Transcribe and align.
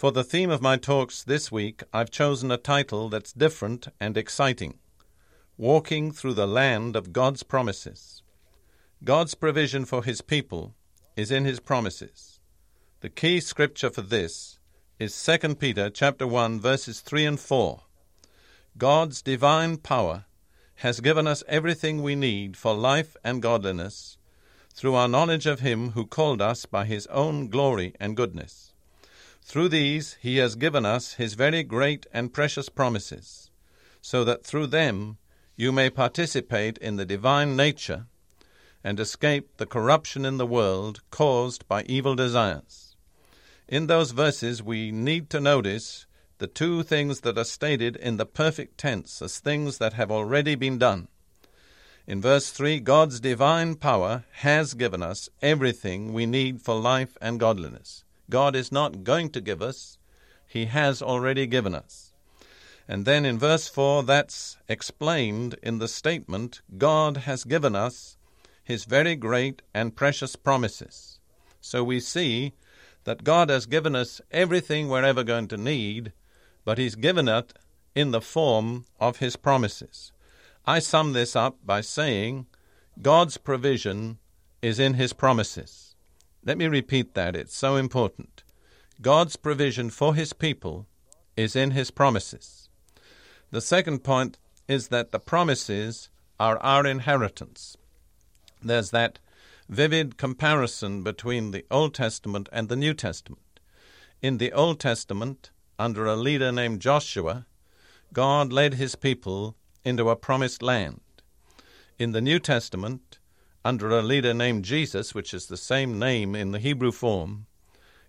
For 0.00 0.12
the 0.12 0.24
theme 0.24 0.48
of 0.48 0.62
my 0.62 0.78
talks 0.78 1.22
this 1.22 1.52
week, 1.52 1.82
I've 1.92 2.10
chosen 2.10 2.50
a 2.50 2.56
title 2.56 3.10
that's 3.10 3.34
different 3.34 3.88
and 4.00 4.16
exciting 4.16 4.78
Walking 5.58 6.10
Through 6.10 6.32
the 6.32 6.46
Land 6.46 6.96
of 6.96 7.12
God's 7.12 7.42
Promises. 7.42 8.22
God's 9.04 9.34
provision 9.34 9.84
for 9.84 10.02
His 10.02 10.22
people 10.22 10.74
is 11.18 11.30
in 11.30 11.44
His 11.44 11.60
promises. 11.60 12.40
The 13.00 13.10
key 13.10 13.40
scripture 13.40 13.90
for 13.90 14.00
this 14.00 14.58
is 14.98 15.22
2 15.22 15.56
Peter 15.56 15.90
chapter 15.90 16.26
1 16.26 16.58
verses 16.60 17.00
3 17.00 17.26
and 17.26 17.38
4. 17.38 17.82
God's 18.78 19.20
divine 19.20 19.76
power 19.76 20.24
has 20.76 21.00
given 21.00 21.26
us 21.26 21.44
everything 21.46 22.02
we 22.02 22.14
need 22.14 22.56
for 22.56 22.72
life 22.72 23.18
and 23.22 23.42
godliness 23.42 24.16
through 24.72 24.94
our 24.94 25.08
knowledge 25.08 25.44
of 25.44 25.60
Him 25.60 25.90
who 25.90 26.06
called 26.06 26.40
us 26.40 26.64
by 26.64 26.86
His 26.86 27.06
own 27.08 27.48
glory 27.48 27.94
and 28.00 28.16
goodness. 28.16 28.72
Through 29.42 29.70
these 29.70 30.16
he 30.20 30.36
has 30.36 30.54
given 30.54 30.86
us 30.86 31.14
his 31.14 31.34
very 31.34 31.62
great 31.62 32.06
and 32.12 32.32
precious 32.32 32.68
promises, 32.68 33.50
so 34.00 34.24
that 34.24 34.44
through 34.44 34.68
them 34.68 35.18
you 35.56 35.72
may 35.72 35.90
participate 35.90 36.78
in 36.78 36.96
the 36.96 37.04
divine 37.04 37.56
nature 37.56 38.06
and 38.82 38.98
escape 38.98 39.56
the 39.56 39.66
corruption 39.66 40.24
in 40.24 40.38
the 40.38 40.46
world 40.46 41.00
caused 41.10 41.66
by 41.68 41.82
evil 41.82 42.14
desires. 42.14 42.96
In 43.68 43.86
those 43.86 44.12
verses, 44.12 44.62
we 44.62 44.90
need 44.90 45.30
to 45.30 45.40
notice 45.40 46.06
the 46.38 46.46
two 46.46 46.82
things 46.82 47.20
that 47.20 47.36
are 47.36 47.44
stated 47.44 47.96
in 47.96 48.16
the 48.16 48.26
perfect 48.26 48.78
tense 48.78 49.20
as 49.20 49.38
things 49.38 49.78
that 49.78 49.92
have 49.92 50.10
already 50.10 50.54
been 50.54 50.78
done. 50.78 51.08
In 52.06 52.20
verse 52.20 52.50
3, 52.50 52.80
God's 52.80 53.20
divine 53.20 53.74
power 53.76 54.24
has 54.36 54.74
given 54.74 55.02
us 55.02 55.28
everything 55.42 56.12
we 56.12 56.26
need 56.26 56.62
for 56.62 56.74
life 56.80 57.16
and 57.20 57.38
godliness. 57.38 58.02
God 58.30 58.56
is 58.56 58.72
not 58.72 59.04
going 59.04 59.30
to 59.30 59.40
give 59.40 59.60
us, 59.60 59.98
He 60.46 60.66
has 60.66 61.02
already 61.02 61.46
given 61.46 61.74
us. 61.74 62.12
And 62.88 63.04
then 63.04 63.24
in 63.24 63.38
verse 63.38 63.68
4, 63.68 64.02
that's 64.02 64.56
explained 64.68 65.56
in 65.62 65.78
the 65.78 65.88
statement 65.88 66.62
God 66.76 67.18
has 67.18 67.44
given 67.44 67.76
us 67.76 68.16
His 68.64 68.84
very 68.84 69.14
great 69.14 69.62
and 69.74 69.94
precious 69.94 70.34
promises. 70.36 71.18
So 71.60 71.84
we 71.84 72.00
see 72.00 72.54
that 73.04 73.24
God 73.24 73.48
has 73.48 73.66
given 73.66 73.94
us 73.94 74.20
everything 74.30 74.88
we're 74.88 75.04
ever 75.04 75.22
going 75.22 75.48
to 75.48 75.56
need, 75.56 76.12
but 76.64 76.78
He's 76.78 76.94
given 76.94 77.28
it 77.28 77.52
in 77.94 78.10
the 78.10 78.20
form 78.20 78.86
of 78.98 79.18
His 79.18 79.36
promises. 79.36 80.12
I 80.66 80.78
sum 80.78 81.12
this 81.12 81.36
up 81.36 81.58
by 81.64 81.80
saying 81.80 82.46
God's 83.00 83.36
provision 83.36 84.18
is 84.62 84.78
in 84.78 84.94
His 84.94 85.12
promises. 85.12 85.89
Let 86.44 86.56
me 86.56 86.66
repeat 86.66 87.14
that, 87.14 87.36
it's 87.36 87.56
so 87.56 87.76
important. 87.76 88.42
God's 89.02 89.36
provision 89.36 89.90
for 89.90 90.14
His 90.14 90.32
people 90.32 90.86
is 91.36 91.54
in 91.54 91.72
His 91.72 91.90
promises. 91.90 92.68
The 93.50 93.60
second 93.60 94.04
point 94.04 94.38
is 94.68 94.88
that 94.88 95.12
the 95.12 95.18
promises 95.18 96.08
are 96.38 96.58
our 96.58 96.86
inheritance. 96.86 97.76
There's 98.62 98.90
that 98.90 99.18
vivid 99.68 100.16
comparison 100.16 101.02
between 101.02 101.50
the 101.50 101.64
Old 101.70 101.94
Testament 101.94 102.48
and 102.52 102.68
the 102.68 102.76
New 102.76 102.94
Testament. 102.94 103.60
In 104.22 104.38
the 104.38 104.52
Old 104.52 104.80
Testament, 104.80 105.50
under 105.78 106.06
a 106.06 106.16
leader 106.16 106.50
named 106.50 106.80
Joshua, 106.80 107.46
God 108.12 108.52
led 108.52 108.74
his 108.74 108.96
people 108.96 109.56
into 109.84 110.10
a 110.10 110.16
promised 110.16 110.62
land. 110.62 111.00
In 111.98 112.12
the 112.12 112.20
New 112.20 112.38
Testament, 112.38 113.19
under 113.64 113.90
a 113.90 114.02
leader 114.02 114.32
named 114.32 114.64
Jesus, 114.64 115.14
which 115.14 115.34
is 115.34 115.46
the 115.46 115.56
same 115.56 115.98
name 115.98 116.34
in 116.34 116.52
the 116.52 116.58
Hebrew 116.58 116.92
form, 116.92 117.46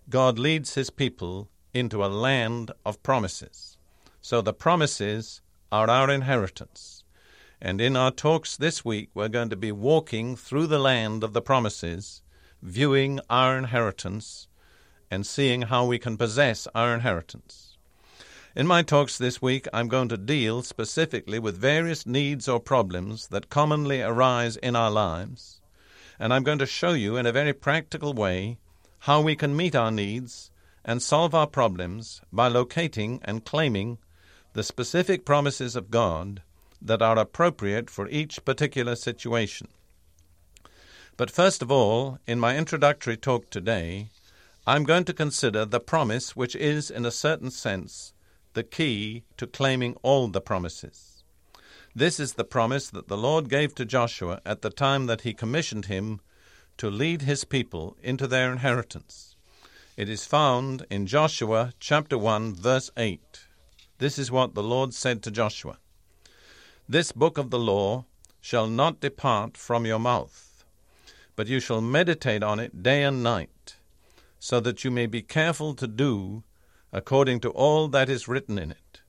God 0.08 0.38
leads 0.38 0.74
his 0.74 0.90
people 0.90 1.48
into 1.74 2.04
a 2.04 2.06
land 2.06 2.70
of 2.84 3.02
promises. 3.02 3.76
So 4.20 4.40
the 4.40 4.54
promises 4.54 5.42
are 5.70 5.88
our 5.88 6.10
inheritance. 6.10 7.04
And 7.60 7.80
in 7.80 7.96
our 7.96 8.10
talks 8.10 8.56
this 8.56 8.84
week, 8.84 9.10
we're 9.14 9.28
going 9.28 9.50
to 9.50 9.56
be 9.56 9.72
walking 9.72 10.36
through 10.36 10.66
the 10.66 10.78
land 10.78 11.22
of 11.22 11.32
the 11.32 11.42
promises, 11.42 12.22
viewing 12.60 13.20
our 13.30 13.56
inheritance, 13.56 14.48
and 15.10 15.26
seeing 15.26 15.62
how 15.62 15.84
we 15.86 15.98
can 15.98 16.16
possess 16.16 16.66
our 16.74 16.94
inheritance. 16.94 17.71
In 18.54 18.66
my 18.66 18.82
talks 18.82 19.16
this 19.16 19.40
week, 19.40 19.66
I'm 19.72 19.88
going 19.88 20.10
to 20.10 20.18
deal 20.18 20.62
specifically 20.62 21.38
with 21.38 21.56
various 21.56 22.04
needs 22.04 22.46
or 22.46 22.60
problems 22.60 23.28
that 23.28 23.48
commonly 23.48 24.02
arise 24.02 24.56
in 24.56 24.76
our 24.76 24.90
lives, 24.90 25.62
and 26.18 26.34
I'm 26.34 26.42
going 26.42 26.58
to 26.58 26.66
show 26.66 26.92
you 26.92 27.16
in 27.16 27.24
a 27.24 27.32
very 27.32 27.54
practical 27.54 28.12
way 28.12 28.58
how 29.00 29.22
we 29.22 29.36
can 29.36 29.56
meet 29.56 29.74
our 29.74 29.90
needs 29.90 30.50
and 30.84 31.02
solve 31.02 31.34
our 31.34 31.46
problems 31.46 32.20
by 32.30 32.48
locating 32.48 33.20
and 33.24 33.46
claiming 33.46 33.96
the 34.52 34.62
specific 34.62 35.24
promises 35.24 35.74
of 35.74 35.90
God 35.90 36.42
that 36.82 37.00
are 37.00 37.18
appropriate 37.18 37.88
for 37.88 38.06
each 38.10 38.44
particular 38.44 38.96
situation. 38.96 39.68
But 41.16 41.30
first 41.30 41.62
of 41.62 41.72
all, 41.72 42.18
in 42.26 42.38
my 42.38 42.58
introductory 42.58 43.16
talk 43.16 43.48
today, 43.48 44.10
I'm 44.66 44.84
going 44.84 45.04
to 45.06 45.14
consider 45.14 45.64
the 45.64 45.80
promise 45.80 46.36
which 46.36 46.54
is, 46.54 46.90
in 46.90 47.06
a 47.06 47.10
certain 47.10 47.50
sense, 47.50 48.12
the 48.54 48.62
key 48.62 49.24
to 49.36 49.46
claiming 49.46 49.96
all 50.02 50.28
the 50.28 50.40
promises. 50.40 51.24
This 51.94 52.18
is 52.18 52.34
the 52.34 52.44
promise 52.44 52.88
that 52.90 53.08
the 53.08 53.18
Lord 53.18 53.48
gave 53.48 53.74
to 53.74 53.84
Joshua 53.84 54.40
at 54.46 54.62
the 54.62 54.70
time 54.70 55.06
that 55.06 55.22
he 55.22 55.34
commissioned 55.34 55.86
him 55.86 56.20
to 56.78 56.90
lead 56.90 57.22
his 57.22 57.44
people 57.44 57.96
into 58.02 58.26
their 58.26 58.50
inheritance. 58.50 59.36
It 59.96 60.08
is 60.08 60.24
found 60.24 60.86
in 60.90 61.06
Joshua 61.06 61.74
chapter 61.78 62.16
1 62.16 62.54
verse 62.54 62.90
8. 62.96 63.20
This 63.98 64.18
is 64.18 64.30
what 64.30 64.54
the 64.54 64.62
Lord 64.62 64.94
said 64.94 65.22
to 65.22 65.30
Joshua. 65.30 65.78
This 66.88 67.12
book 67.12 67.36
of 67.38 67.50
the 67.50 67.58
law 67.58 68.06
shall 68.40 68.66
not 68.66 69.00
depart 69.00 69.56
from 69.56 69.86
your 69.86 69.98
mouth, 69.98 70.64
but 71.36 71.46
you 71.46 71.60
shall 71.60 71.80
meditate 71.80 72.42
on 72.42 72.58
it 72.58 72.82
day 72.82 73.02
and 73.02 73.22
night, 73.22 73.76
so 74.38 74.60
that 74.60 74.82
you 74.82 74.90
may 74.90 75.06
be 75.06 75.22
careful 75.22 75.74
to 75.74 75.86
do 75.86 76.42
according 76.92 77.40
to 77.40 77.50
all 77.50 77.88
that 77.88 78.08
is 78.08 78.28
written 78.28 78.58
in 78.58 78.70
it. 78.70 79.00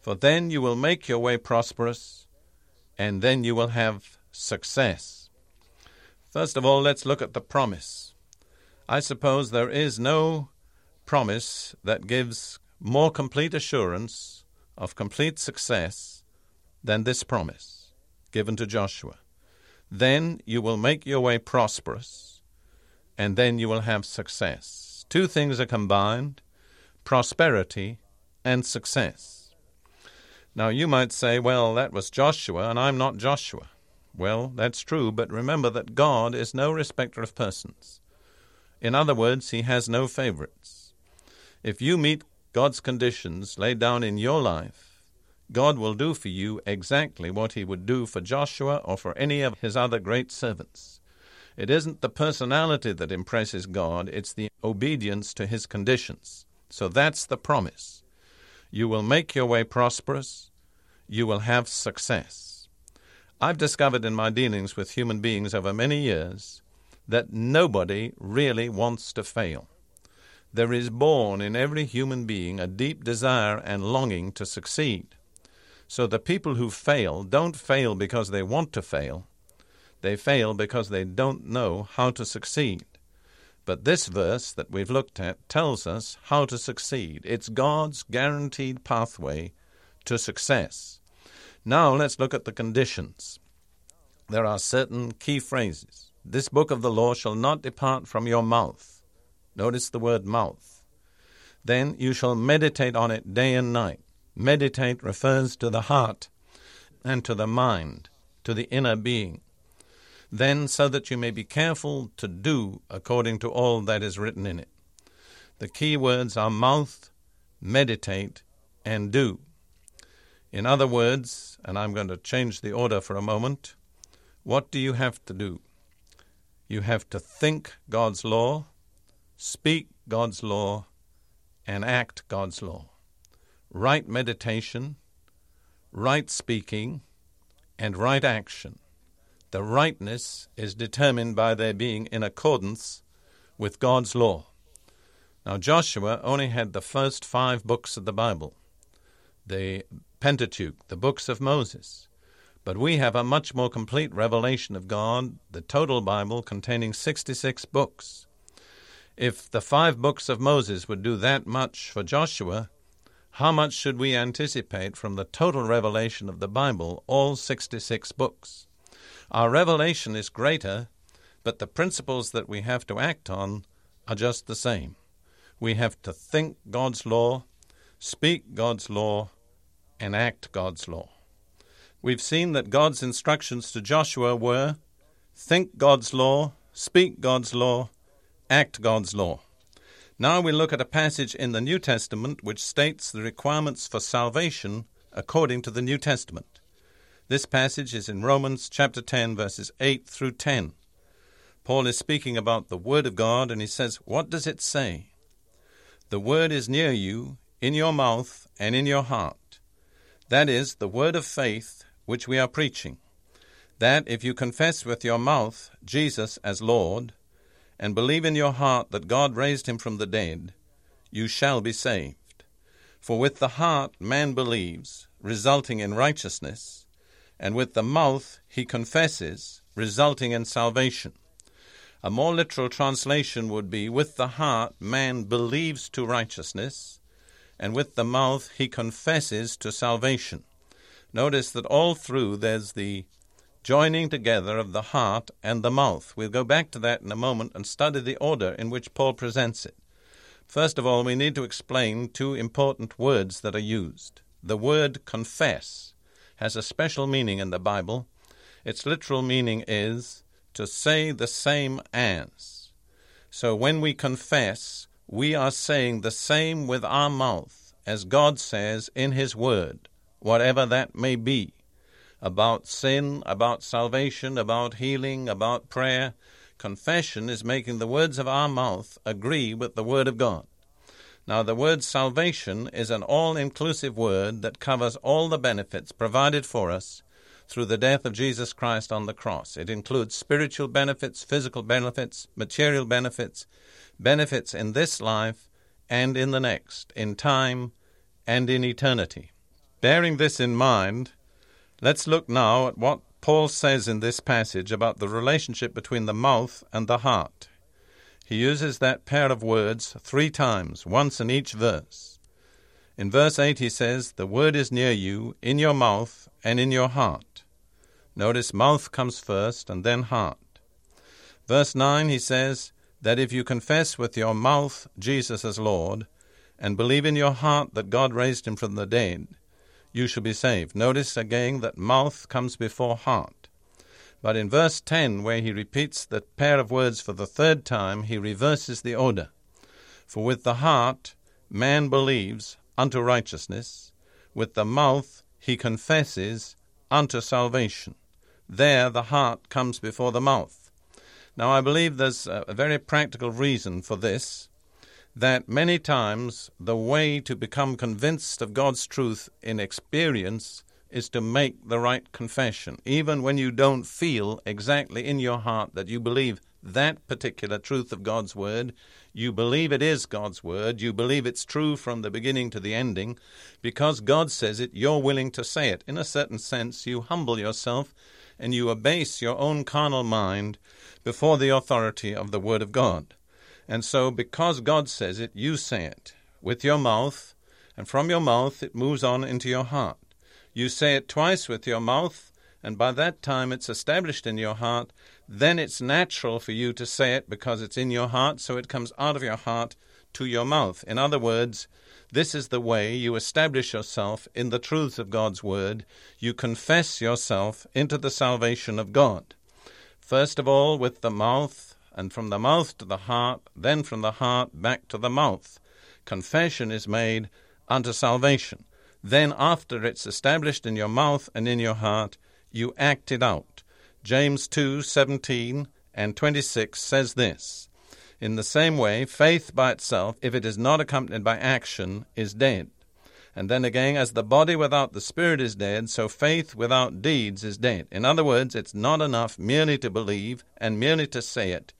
For 0.00 0.14
then 0.14 0.50
you 0.50 0.60
will 0.60 0.76
make 0.76 1.08
your 1.08 1.20
way 1.20 1.36
prosperous, 1.36 2.26
and 2.98 3.22
then 3.22 3.44
you 3.44 3.54
will 3.54 3.68
have 3.68 4.18
success. 4.32 5.30
First 6.30 6.56
of 6.56 6.64
all, 6.64 6.82
let's 6.82 7.06
look 7.06 7.22
at 7.22 7.34
the 7.34 7.40
promise. 7.40 8.14
I 8.88 9.00
suppose 9.00 9.50
there 9.50 9.70
is 9.70 10.00
no 10.00 10.48
promise 11.06 11.76
that 11.84 12.06
gives 12.06 12.58
more 12.80 13.10
complete 13.10 13.54
assurance 13.54 14.44
of 14.76 14.96
complete 14.96 15.38
success 15.38 16.24
than 16.82 17.04
this 17.04 17.22
promise 17.22 17.92
given 18.32 18.56
to 18.56 18.66
Joshua. 18.66 19.16
Then 19.90 20.40
you 20.46 20.62
will 20.62 20.78
make 20.78 21.06
your 21.06 21.20
way 21.20 21.38
prosperous, 21.38 22.40
and 23.16 23.36
then 23.36 23.58
you 23.58 23.68
will 23.68 23.82
have 23.82 24.04
success. 24.06 25.04
Two 25.08 25.26
things 25.26 25.60
are 25.60 25.66
combined 25.66 26.40
prosperity, 27.04 27.98
and 28.44 28.64
success. 28.66 29.54
Now, 30.54 30.68
you 30.68 30.86
might 30.86 31.12
say, 31.12 31.38
well, 31.38 31.74
that 31.74 31.92
was 31.92 32.10
Joshua, 32.10 32.68
and 32.68 32.78
I'm 32.78 32.98
not 32.98 33.16
Joshua. 33.16 33.68
Well, 34.16 34.52
that's 34.54 34.80
true, 34.80 35.10
but 35.10 35.32
remember 35.32 35.70
that 35.70 35.94
God 35.94 36.34
is 36.34 36.52
no 36.52 36.70
respecter 36.70 37.22
of 37.22 37.34
persons. 37.34 38.00
In 38.80 38.94
other 38.94 39.14
words, 39.14 39.50
He 39.50 39.62
has 39.62 39.88
no 39.88 40.06
favorites. 40.06 40.92
If 41.62 41.80
you 41.80 41.96
meet 41.96 42.24
God's 42.52 42.80
conditions 42.80 43.58
laid 43.58 43.78
down 43.78 44.02
in 44.02 44.18
your 44.18 44.42
life, 44.42 45.02
God 45.50 45.78
will 45.78 45.94
do 45.94 46.12
for 46.12 46.28
you 46.28 46.60
exactly 46.66 47.30
what 47.30 47.52
He 47.52 47.64
would 47.64 47.86
do 47.86 48.04
for 48.04 48.20
Joshua 48.20 48.76
or 48.84 48.98
for 48.98 49.16
any 49.16 49.40
of 49.40 49.58
His 49.60 49.76
other 49.76 49.98
great 49.98 50.30
servants. 50.30 51.00
It 51.56 51.70
isn't 51.70 52.00
the 52.00 52.08
personality 52.08 52.92
that 52.92 53.12
impresses 53.12 53.66
God, 53.66 54.08
it's 54.08 54.32
the 54.32 54.48
obedience 54.62 55.32
to 55.34 55.46
His 55.46 55.66
conditions. 55.66 56.44
So 56.72 56.88
that's 56.88 57.26
the 57.26 57.36
promise. 57.36 58.02
You 58.70 58.88
will 58.88 59.02
make 59.02 59.34
your 59.34 59.44
way 59.44 59.62
prosperous. 59.62 60.50
You 61.06 61.26
will 61.26 61.40
have 61.40 61.68
success. 61.68 62.66
I've 63.42 63.58
discovered 63.58 64.06
in 64.06 64.14
my 64.14 64.30
dealings 64.30 64.74
with 64.74 64.92
human 64.92 65.20
beings 65.20 65.52
over 65.52 65.74
many 65.74 66.00
years 66.00 66.62
that 67.06 67.30
nobody 67.30 68.12
really 68.18 68.70
wants 68.70 69.12
to 69.12 69.22
fail. 69.22 69.68
There 70.50 70.72
is 70.72 70.88
born 70.88 71.42
in 71.42 71.54
every 71.54 71.84
human 71.84 72.24
being 72.24 72.58
a 72.58 72.66
deep 72.66 73.04
desire 73.04 73.58
and 73.58 73.92
longing 73.92 74.32
to 74.32 74.46
succeed. 74.46 75.08
So 75.86 76.06
the 76.06 76.18
people 76.18 76.54
who 76.54 76.70
fail 76.70 77.22
don't 77.22 77.54
fail 77.54 77.94
because 77.94 78.30
they 78.30 78.42
want 78.42 78.72
to 78.72 78.80
fail. 78.80 79.26
They 80.00 80.16
fail 80.16 80.54
because 80.54 80.88
they 80.88 81.04
don't 81.04 81.44
know 81.44 81.82
how 81.82 82.12
to 82.12 82.24
succeed. 82.24 82.86
But 83.64 83.84
this 83.84 84.06
verse 84.06 84.52
that 84.52 84.70
we've 84.70 84.90
looked 84.90 85.20
at 85.20 85.48
tells 85.48 85.86
us 85.86 86.18
how 86.24 86.44
to 86.46 86.58
succeed. 86.58 87.22
It's 87.24 87.48
God's 87.48 88.02
guaranteed 88.02 88.84
pathway 88.84 89.52
to 90.04 90.18
success. 90.18 91.00
Now 91.64 91.94
let's 91.94 92.18
look 92.18 92.34
at 92.34 92.44
the 92.44 92.52
conditions. 92.52 93.38
There 94.28 94.44
are 94.44 94.58
certain 94.58 95.12
key 95.12 95.38
phrases. 95.38 96.10
This 96.24 96.48
book 96.48 96.70
of 96.70 96.82
the 96.82 96.90
law 96.90 97.14
shall 97.14 97.34
not 97.34 97.62
depart 97.62 98.08
from 98.08 98.26
your 98.26 98.42
mouth. 98.42 99.02
Notice 99.54 99.90
the 99.90 99.98
word 100.00 100.24
mouth. 100.24 100.82
Then 101.64 101.94
you 101.98 102.12
shall 102.12 102.34
meditate 102.34 102.96
on 102.96 103.10
it 103.10 103.34
day 103.34 103.54
and 103.54 103.72
night. 103.72 104.00
Meditate 104.34 105.02
refers 105.02 105.56
to 105.56 105.70
the 105.70 105.82
heart 105.82 106.28
and 107.04 107.24
to 107.24 107.34
the 107.34 107.46
mind, 107.46 108.08
to 108.44 108.54
the 108.54 108.68
inner 108.70 108.96
being. 108.96 109.40
Then, 110.34 110.66
so 110.66 110.88
that 110.88 111.10
you 111.10 111.18
may 111.18 111.30
be 111.30 111.44
careful 111.44 112.10
to 112.16 112.26
do 112.26 112.80
according 112.88 113.38
to 113.40 113.50
all 113.50 113.82
that 113.82 114.02
is 114.02 114.18
written 114.18 114.46
in 114.46 114.58
it. 114.58 114.68
The 115.58 115.68
key 115.68 115.94
words 115.98 116.38
are 116.38 116.48
mouth, 116.48 117.10
meditate, 117.60 118.42
and 118.82 119.10
do. 119.10 119.40
In 120.50 120.64
other 120.64 120.86
words, 120.86 121.58
and 121.66 121.78
I'm 121.78 121.92
going 121.92 122.08
to 122.08 122.16
change 122.16 122.62
the 122.62 122.72
order 122.72 123.02
for 123.02 123.14
a 123.14 123.22
moment, 123.22 123.74
what 124.42 124.70
do 124.70 124.78
you 124.78 124.94
have 124.94 125.22
to 125.26 125.34
do? 125.34 125.60
You 126.66 126.80
have 126.80 127.08
to 127.10 127.20
think 127.20 127.76
God's 127.90 128.24
law, 128.24 128.64
speak 129.36 129.88
God's 130.08 130.42
law, 130.42 130.86
and 131.66 131.84
act 131.84 132.26
God's 132.28 132.62
law. 132.62 132.86
Right 133.70 134.08
meditation, 134.08 134.96
right 135.92 136.30
speaking, 136.30 137.02
and 137.78 137.98
right 137.98 138.24
action. 138.24 138.78
The 139.52 139.62
rightness 139.62 140.48
is 140.56 140.74
determined 140.74 141.36
by 141.36 141.54
their 141.54 141.74
being 141.74 142.06
in 142.06 142.22
accordance 142.22 143.02
with 143.58 143.80
God's 143.80 144.14
law. 144.14 144.46
Now, 145.44 145.58
Joshua 145.58 146.22
only 146.24 146.48
had 146.48 146.72
the 146.72 146.80
first 146.80 147.22
five 147.22 147.62
books 147.62 147.98
of 147.98 148.06
the 148.06 148.14
Bible 148.14 148.54
the 149.46 149.84
Pentateuch, 150.20 150.88
the 150.88 150.96
books 150.96 151.28
of 151.28 151.38
Moses. 151.38 152.08
But 152.64 152.78
we 152.78 152.96
have 152.96 153.14
a 153.14 153.22
much 153.22 153.54
more 153.54 153.68
complete 153.68 154.14
revelation 154.14 154.74
of 154.74 154.88
God, 154.88 155.36
the 155.50 155.60
total 155.60 156.00
Bible 156.00 156.42
containing 156.42 156.94
66 156.94 157.66
books. 157.66 158.26
If 159.18 159.50
the 159.50 159.60
five 159.60 160.00
books 160.00 160.30
of 160.30 160.40
Moses 160.40 160.88
would 160.88 161.02
do 161.02 161.16
that 161.16 161.46
much 161.46 161.90
for 161.90 162.02
Joshua, 162.02 162.70
how 163.32 163.52
much 163.52 163.74
should 163.74 163.98
we 163.98 164.16
anticipate 164.16 164.96
from 164.96 165.16
the 165.16 165.24
total 165.26 165.64
revelation 165.64 166.30
of 166.30 166.40
the 166.40 166.48
Bible, 166.48 167.04
all 167.06 167.36
66 167.36 168.12
books? 168.12 168.66
Our 169.32 169.48
revelation 169.48 170.14
is 170.14 170.28
greater, 170.28 170.88
but 171.42 171.58
the 171.58 171.66
principles 171.66 172.32
that 172.32 172.50
we 172.50 172.60
have 172.60 172.86
to 172.88 172.98
act 172.98 173.30
on 173.30 173.64
are 174.06 174.14
just 174.14 174.46
the 174.46 174.54
same. 174.54 174.96
We 175.58 175.72
have 175.74 176.00
to 176.02 176.12
think 176.12 176.58
God's 176.70 177.06
law, 177.06 177.44
speak 177.98 178.54
God's 178.54 178.90
law, 178.90 179.30
and 179.98 180.14
act 180.14 180.52
God's 180.52 180.86
law. 180.86 181.08
We've 182.02 182.20
seen 182.20 182.52
that 182.52 182.68
God's 182.68 183.02
instructions 183.02 183.72
to 183.72 183.80
Joshua 183.80 184.36
were 184.36 184.76
think 185.34 185.78
God's 185.78 186.12
law, 186.12 186.52
speak 186.74 187.20
God's 187.20 187.54
law, 187.54 187.88
act 188.50 188.82
God's 188.82 189.14
law. 189.14 189.40
Now 190.18 190.42
we 190.42 190.52
look 190.52 190.74
at 190.74 190.80
a 190.82 190.84
passage 190.84 191.34
in 191.34 191.52
the 191.52 191.60
New 191.62 191.78
Testament 191.78 192.44
which 192.44 192.62
states 192.62 193.10
the 193.10 193.22
requirements 193.22 193.88
for 193.88 193.98
salvation 193.98 194.84
according 195.10 195.62
to 195.62 195.70
the 195.70 195.80
New 195.80 195.96
Testament. 195.96 196.60
This 197.28 197.46
passage 197.46 197.94
is 197.94 198.08
in 198.08 198.22
Romans 198.22 198.68
chapter 198.68 199.00
10, 199.00 199.36
verses 199.36 199.70
8 199.80 200.06
through 200.06 200.32
10. 200.32 200.72
Paul 201.64 201.86
is 201.86 201.98
speaking 201.98 202.36
about 202.36 202.68
the 202.68 202.76
Word 202.76 203.06
of 203.06 203.14
God, 203.14 203.50
and 203.50 203.60
he 203.60 203.66
says, 203.66 203.96
What 204.04 204.30
does 204.30 204.46
it 204.46 204.60
say? 204.60 205.06
The 206.10 206.20
Word 206.20 206.52
is 206.52 206.68
near 206.68 206.92
you, 206.92 207.38
in 207.60 207.74
your 207.74 207.92
mouth 207.92 208.46
and 208.58 208.74
in 208.74 208.86
your 208.86 209.04
heart 209.04 209.36
that 210.32 210.48
is, 210.48 210.76
the 210.76 210.88
word 210.88 211.14
of 211.14 211.26
faith 211.26 211.84
which 212.06 212.26
we 212.26 212.38
are 212.38 212.48
preaching. 212.48 212.96
That 213.80 214.04
if 214.06 214.24
you 214.24 214.32
confess 214.32 214.82
with 214.82 215.04
your 215.04 215.18
mouth 215.18 215.68
Jesus 215.84 216.38
as 216.38 216.62
Lord, 216.62 217.12
and 217.78 217.94
believe 217.94 218.24
in 218.24 218.34
your 218.34 218.54
heart 218.54 218.92
that 218.92 219.08
God 219.08 219.36
raised 219.36 219.68
him 219.68 219.76
from 219.76 219.98
the 219.98 220.06
dead, 220.06 220.54
you 221.10 221.28
shall 221.28 221.60
be 221.60 221.74
saved. 221.74 222.44
For 222.98 223.18
with 223.18 223.40
the 223.40 223.60
heart 223.60 223.92
man 224.00 224.32
believes, 224.32 225.06
resulting 225.20 225.80
in 225.80 225.92
righteousness, 225.92 226.81
and 227.42 227.56
with 227.56 227.74
the 227.74 227.82
mouth 227.82 228.38
he 228.48 228.64
confesses, 228.64 229.62
resulting 229.74 230.30
in 230.30 230.44
salvation. 230.44 231.12
A 232.00 232.08
more 232.08 232.32
literal 232.32 232.68
translation 232.68 233.48
would 233.48 233.68
be 233.68 233.88
With 233.88 234.14
the 234.14 234.28
heart 234.28 234.74
man 234.78 235.24
believes 235.24 235.88
to 235.90 236.06
righteousness, 236.06 237.00
and 237.58 237.74
with 237.74 237.96
the 237.96 238.04
mouth 238.04 238.48
he 238.56 238.68
confesses 238.68 239.56
to 239.56 239.72
salvation. 239.72 240.44
Notice 241.12 241.50
that 241.50 241.66
all 241.66 241.96
through 241.96 242.36
there's 242.36 242.72
the 242.72 243.06
joining 243.64 244.08
together 244.08 244.56
of 244.56 244.72
the 244.72 244.82
heart 244.82 245.32
and 245.42 245.64
the 245.64 245.70
mouth. 245.70 246.12
We'll 246.16 246.28
go 246.28 246.44
back 246.44 246.70
to 246.70 246.78
that 246.78 247.02
in 247.02 247.10
a 247.10 247.16
moment 247.16 247.52
and 247.56 247.66
study 247.66 247.98
the 247.98 248.16
order 248.18 248.50
in 248.52 248.70
which 248.70 248.94
Paul 248.94 249.14
presents 249.14 249.66
it. 249.66 249.76
First 250.46 250.78
of 250.78 250.86
all, 250.86 251.02
we 251.02 251.16
need 251.16 251.34
to 251.34 251.44
explain 251.44 252.08
two 252.08 252.34
important 252.34 253.00
words 253.00 253.40
that 253.40 253.56
are 253.56 253.70
used. 253.82 254.20
The 254.44 254.56
word 254.56 255.04
confess 255.04 255.92
has 256.36 256.56
a 256.56 256.62
special 256.62 257.06
meaning 257.06 257.38
in 257.38 257.50
the 257.50 257.58
Bible. 257.58 258.06
Its 258.64 258.86
literal 258.86 259.22
meaning 259.22 259.64
is 259.66 260.22
to 260.54 260.66
say 260.66 261.12
the 261.12 261.26
same 261.26 261.80
as. 261.92 262.70
So 263.30 263.54
when 263.54 263.80
we 263.80 263.94
confess, 263.94 264.86
we 265.06 265.34
are 265.34 265.50
saying 265.50 266.00
the 266.00 266.10
same 266.10 266.66
with 266.66 266.84
our 266.84 267.10
mouth 267.10 267.62
as 267.86 268.04
God 268.04 268.38
says 268.38 268.90
in 268.94 269.12
His 269.12 269.34
Word, 269.34 269.88
whatever 270.20 270.66
that 270.66 270.94
may 270.94 271.16
be, 271.16 271.54
about 272.20 272.66
sin, 272.66 273.22
about 273.26 273.62
salvation, 273.62 274.38
about 274.38 274.74
healing, 274.74 275.28
about 275.28 275.68
prayer. 275.68 276.14
Confession 276.58 277.28
is 277.28 277.44
making 277.44 277.78
the 277.78 277.88
words 277.88 278.18
of 278.18 278.28
our 278.28 278.48
mouth 278.48 278.98
agree 279.04 279.52
with 279.52 279.74
the 279.74 279.82
Word 279.82 280.06
of 280.06 280.16
God. 280.16 280.46
Now, 281.26 281.42
the 281.44 281.54
word 281.54 281.84
salvation 281.84 282.68
is 282.72 282.90
an 282.90 283.02
all 283.02 283.36
inclusive 283.36 283.96
word 283.96 284.42
that 284.42 284.58
covers 284.58 284.96
all 284.96 285.28
the 285.28 285.38
benefits 285.38 285.92
provided 285.92 286.44
for 286.44 286.70
us 286.70 287.02
through 287.48 287.66
the 287.66 287.78
death 287.78 288.04
of 288.04 288.12
Jesus 288.12 288.52
Christ 288.52 288.90
on 288.90 289.06
the 289.06 289.14
cross. 289.14 289.56
It 289.56 289.70
includes 289.70 290.14
spiritual 290.14 290.68
benefits, 290.68 291.22
physical 291.22 291.62
benefits, 291.62 292.26
material 292.34 292.86
benefits, 292.86 293.46
benefits 294.00 294.52
in 294.52 294.72
this 294.72 295.00
life 295.00 295.48
and 295.88 296.16
in 296.16 296.32
the 296.32 296.40
next, 296.40 296.92
in 296.96 297.14
time 297.14 297.72
and 298.26 298.50
in 298.50 298.64
eternity. 298.64 299.30
Bearing 299.80 300.16
this 300.16 300.40
in 300.40 300.56
mind, 300.56 301.12
let's 301.80 302.06
look 302.06 302.28
now 302.28 302.68
at 302.68 302.78
what 302.78 303.00
Paul 303.20 303.46
says 303.46 303.86
in 303.86 304.00
this 304.00 304.18
passage 304.18 304.72
about 304.72 304.98
the 304.98 305.08
relationship 305.08 305.72
between 305.72 306.06
the 306.06 306.14
mouth 306.14 306.64
and 306.72 306.88
the 306.88 306.98
heart. 306.98 307.48
He 308.32 308.38
uses 308.38 308.78
that 308.78 309.04
pair 309.04 309.30
of 309.30 309.42
words 309.42 309.94
three 310.00 310.30
times, 310.30 310.86
once 310.86 311.20
in 311.20 311.30
each 311.30 311.52
verse. 311.52 312.18
In 312.96 313.10
verse 313.10 313.38
8 313.38 313.58
he 313.58 313.68
says, 313.68 314.12
The 314.12 314.26
word 314.26 314.56
is 314.56 314.72
near 314.72 314.90
you, 314.90 315.36
in 315.42 315.58
your 315.58 315.74
mouth 315.74 316.30
and 316.42 316.58
in 316.58 316.72
your 316.72 316.88
heart. 316.88 317.44
Notice 318.16 318.54
mouth 318.54 318.90
comes 318.90 319.20
first 319.20 319.68
and 319.68 319.84
then 319.84 320.04
heart. 320.04 320.38
Verse 321.46 321.74
9 321.74 322.08
he 322.08 322.18
says, 322.18 322.72
that 323.02 323.18
if 323.18 323.34
you 323.34 323.44
confess 323.44 323.98
with 323.98 324.16
your 324.16 324.34
mouth 324.34 324.88
Jesus 324.98 325.44
as 325.44 325.58
Lord, 325.58 326.06
and 326.58 326.74
believe 326.74 327.04
in 327.04 327.16
your 327.16 327.32
heart 327.32 327.74
that 327.74 327.90
God 327.90 328.14
raised 328.14 328.46
him 328.46 328.56
from 328.56 328.76
the 328.76 328.86
dead, 328.86 329.28
you 329.92 330.06
shall 330.06 330.22
be 330.22 330.32
saved. 330.32 330.74
Notice 330.74 331.18
again 331.18 331.60
that 331.60 331.76
mouth 331.76 332.30
comes 332.30 332.56
before 332.56 332.96
heart. 332.96 333.41
But 334.22 334.36
in 334.36 334.48
verse 334.48 334.80
10, 334.80 335.24
where 335.24 335.40
he 335.40 335.52
repeats 335.52 336.04
that 336.06 336.36
pair 336.36 336.60
of 336.60 336.70
words 336.70 337.00
for 337.00 337.12
the 337.12 337.26
third 337.26 337.64
time, 337.64 338.04
he 338.04 338.16
reverses 338.16 338.82
the 338.82 338.94
order. 338.94 339.30
For 340.06 340.24
with 340.24 340.44
the 340.44 340.54
heart 340.54 341.16
man 341.50 341.88
believes 341.88 342.56
unto 342.78 343.00
righteousness, 343.00 343.92
with 344.32 344.54
the 344.54 344.64
mouth 344.64 345.24
he 345.40 345.56
confesses 345.56 346.54
unto 346.88 347.20
salvation. 347.20 347.96
There 348.48 348.90
the 348.90 349.04
heart 349.04 349.48
comes 349.48 349.80
before 349.80 350.12
the 350.12 350.20
mouth. 350.20 350.70
Now, 351.36 351.50
I 351.50 351.60
believe 351.60 351.96
there's 351.96 352.26
a 352.26 352.44
very 352.48 352.78
practical 352.78 353.30
reason 353.30 353.82
for 353.82 353.96
this 353.96 354.48
that 355.16 355.48
many 355.48 355.78
times 355.78 356.50
the 356.60 356.76
way 356.76 357.20
to 357.20 357.34
become 357.34 357.76
convinced 357.76 358.40
of 358.40 358.54
God's 358.54 358.86
truth 358.86 359.28
in 359.42 359.58
experience 359.58 360.62
is 360.92 361.08
to 361.08 361.20
make 361.20 361.68
the 361.68 361.78
right 361.78 362.10
confession, 362.12 362.78
even 362.84 363.22
when 363.22 363.38
you 363.38 363.50
don't 363.50 363.84
feel 363.84 364.40
exactly 364.46 365.04
in 365.06 365.18
your 365.18 365.38
heart 365.38 365.74
that 365.74 365.88
you 365.88 365.98
believe 365.98 366.40
that 366.62 367.06
particular 367.08 367.58
truth 367.58 367.92
of 367.92 368.02
God's 368.02 368.36
Word. 368.36 368.72
You 369.12 369.32
believe 369.32 369.72
it 369.72 369.82
is 369.82 370.06
God's 370.06 370.44
Word. 370.44 370.80
You 370.80 370.92
believe 370.92 371.26
it's 371.26 371.44
true 371.44 371.76
from 371.76 372.02
the 372.02 372.10
beginning 372.10 372.50
to 372.50 372.60
the 372.60 372.74
ending. 372.74 373.18
Because 373.60 374.00
God 374.00 374.30
says 374.30 374.60
it, 374.60 374.70
you're 374.72 375.02
willing 375.02 375.30
to 375.32 375.42
say 375.42 375.70
it. 375.70 375.82
In 375.86 375.98
a 375.98 376.04
certain 376.04 376.38
sense, 376.38 376.86
you 376.86 377.00
humble 377.00 377.38
yourself 377.38 377.94
and 378.38 378.54
you 378.54 378.70
abase 378.70 379.20
your 379.20 379.38
own 379.38 379.64
carnal 379.64 380.04
mind 380.04 380.58
before 381.04 381.36
the 381.36 381.48
authority 381.48 382.14
of 382.14 382.30
the 382.30 382.40
Word 382.40 382.62
of 382.62 382.72
God. 382.72 383.14
And 383.68 383.84
so, 383.84 384.10
because 384.10 384.60
God 384.60 384.88
says 384.88 385.18
it, 385.18 385.30
you 385.34 385.56
say 385.56 385.84
it 385.84 386.14
with 386.40 386.64
your 386.64 386.78
mouth, 386.78 387.34
and 387.76 387.88
from 387.88 388.10
your 388.10 388.20
mouth 388.20 388.62
it 388.62 388.74
moves 388.74 389.04
on 389.04 389.24
into 389.24 389.48
your 389.48 389.64
heart. 389.64 389.98
You 390.54 390.68
say 390.68 390.96
it 390.96 391.08
twice 391.08 391.48
with 391.48 391.66
your 391.66 391.80
mouth, 391.80 392.30
and 392.62 392.76
by 392.76 392.92
that 392.92 393.22
time 393.22 393.52
it's 393.52 393.68
established 393.68 394.26
in 394.26 394.36
your 394.36 394.54
heart, 394.54 394.92
then 395.26 395.58
it's 395.58 395.80
natural 395.80 396.38
for 396.38 396.52
you 396.52 396.72
to 396.74 396.84
say 396.84 397.14
it 397.14 397.30
because 397.30 397.62
it's 397.62 397.78
in 397.78 397.90
your 397.90 398.08
heart, 398.08 398.38
so 398.38 398.58
it 398.58 398.68
comes 398.68 398.92
out 398.98 399.16
of 399.16 399.22
your 399.22 399.36
heart 399.36 399.76
to 400.12 400.26
your 400.26 400.44
mouth. 400.44 400.84
In 400.86 400.98
other 400.98 401.18
words, 401.18 401.68
this 402.12 402.34
is 402.34 402.48
the 402.48 402.60
way 402.60 402.94
you 402.94 403.14
establish 403.14 403.72
yourself 403.72 404.28
in 404.34 404.50
the 404.50 404.58
truths 404.58 404.98
of 404.98 405.08
God's 405.08 405.42
Word. 405.42 405.86
You 406.18 406.34
confess 406.34 407.00
yourself 407.00 407.66
into 407.74 407.96
the 407.96 408.10
salvation 408.10 408.78
of 408.78 408.92
God. 408.92 409.34
First 409.98 410.38
of 410.38 410.46
all, 410.46 410.78
with 410.78 411.00
the 411.00 411.10
mouth, 411.10 411.74
and 411.94 412.12
from 412.12 412.28
the 412.28 412.38
mouth 412.38 412.76
to 412.78 412.84
the 412.84 412.98
heart, 413.08 413.40
then 413.56 413.82
from 413.82 414.02
the 414.02 414.12
heart 414.12 414.50
back 414.52 414.88
to 414.88 414.98
the 414.98 415.10
mouth. 415.10 415.58
Confession 416.04 416.70
is 416.70 416.86
made 416.86 417.30
unto 417.68 417.92
salvation. 417.92 418.64
Then, 419.04 419.34
after 419.36 419.84
it's 419.84 420.06
established 420.06 420.64
in 420.64 420.76
your 420.76 420.88
mouth 420.88 421.28
and 421.34 421.48
in 421.48 421.58
your 421.58 421.74
heart, 421.74 422.18
you 422.52 422.72
act 422.78 423.10
it 423.10 423.22
out. 423.22 423.62
James 424.04 424.46
2 424.48 424.82
17 424.82 425.66
and 425.94 426.16
26 426.16 426.80
says 426.80 427.14
this 427.14 427.68
In 428.20 428.36
the 428.36 428.42
same 428.42 428.78
way, 428.78 429.04
faith 429.04 429.54
by 429.54 429.72
itself, 429.72 430.16
if 430.22 430.34
it 430.34 430.44
is 430.44 430.56
not 430.56 430.80
accompanied 430.80 431.24
by 431.24 431.36
action, 431.36 432.06
is 432.14 432.34
dead. 432.34 432.70
And 433.34 433.48
then 433.48 433.64
again, 433.64 433.96
as 433.96 434.12
the 434.12 434.22
body 434.22 434.54
without 434.56 434.92
the 434.92 435.00
spirit 435.00 435.40
is 435.40 435.54
dead, 435.54 435.88
so 435.88 436.06
faith 436.06 436.54
without 436.54 437.00
deeds 437.00 437.42
is 437.42 437.56
dead. 437.56 437.88
In 437.90 438.04
other 438.04 438.22
words, 438.22 438.54
it's 438.54 438.74
not 438.74 439.00
enough 439.00 439.38
merely 439.38 439.78
to 439.78 439.90
believe 439.90 440.44
and 440.58 440.78
merely 440.78 441.06
to 441.08 441.22
say 441.22 441.52
it, 441.52 441.72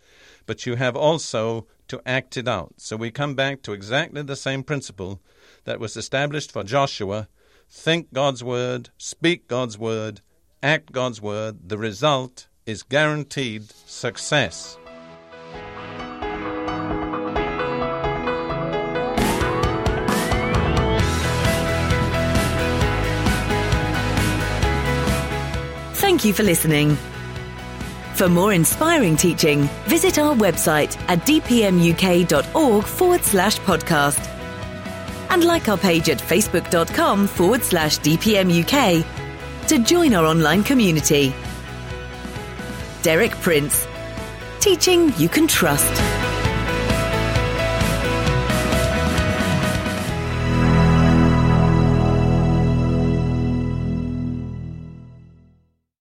but 0.47 0.65
you 0.65 0.77
have 0.77 0.97
also 0.97 1.67
to 1.89 2.01
act 2.07 2.39
it 2.39 2.49
out. 2.49 2.75
So 2.79 2.97
we 2.97 3.11
come 3.11 3.35
back 3.35 3.61
to 3.63 3.73
exactly 3.73 4.23
the 4.23 4.35
same 4.35 4.63
principle 4.63 5.21
that 5.65 5.81
was 5.81 5.97
established 5.97 6.53
for 6.53 6.63
Joshua 6.65 7.29
think 7.73 8.13
God's 8.13 8.45
word, 8.45 8.91
speak 8.99 9.49
God's 9.49 9.79
word, 9.79 10.21
act 10.63 10.93
God's 10.93 11.21
word, 11.21 11.69
the 11.69 11.79
result 11.79 12.49
is 12.67 12.83
guaranteed 12.83 13.71
success. 13.87 14.77
Thank 25.95 26.25
you 26.27 26.33
for 26.35 26.43
listening. 26.43 26.97
For 28.15 28.29
more 28.29 28.53
inspiring 28.53 29.17
teaching, 29.17 29.63
visit 29.87 30.19
our 30.19 30.35
website 30.35 30.97
at 31.09 31.21
dpmuk.org 31.21 32.85
forward 32.85 33.25
slash 33.25 33.59
podcast. 33.61 34.42
And 35.33 35.45
like 35.45 35.67
our 35.71 35.79
page 35.79 36.11
at 36.11 36.19
facebook.com 36.19 37.27
forward 37.27 37.63
slash 37.63 37.99
dpmuk 38.01 39.07
to 39.69 39.79
join 39.79 40.13
our 40.13 40.27
online 40.27 40.63
community. 40.63 41.35
Derek 43.01 43.33
Prince. 43.37 43.89
Teaching 44.61 45.11
you 45.17 45.31
can 45.31 45.49
trust. 45.49 46.12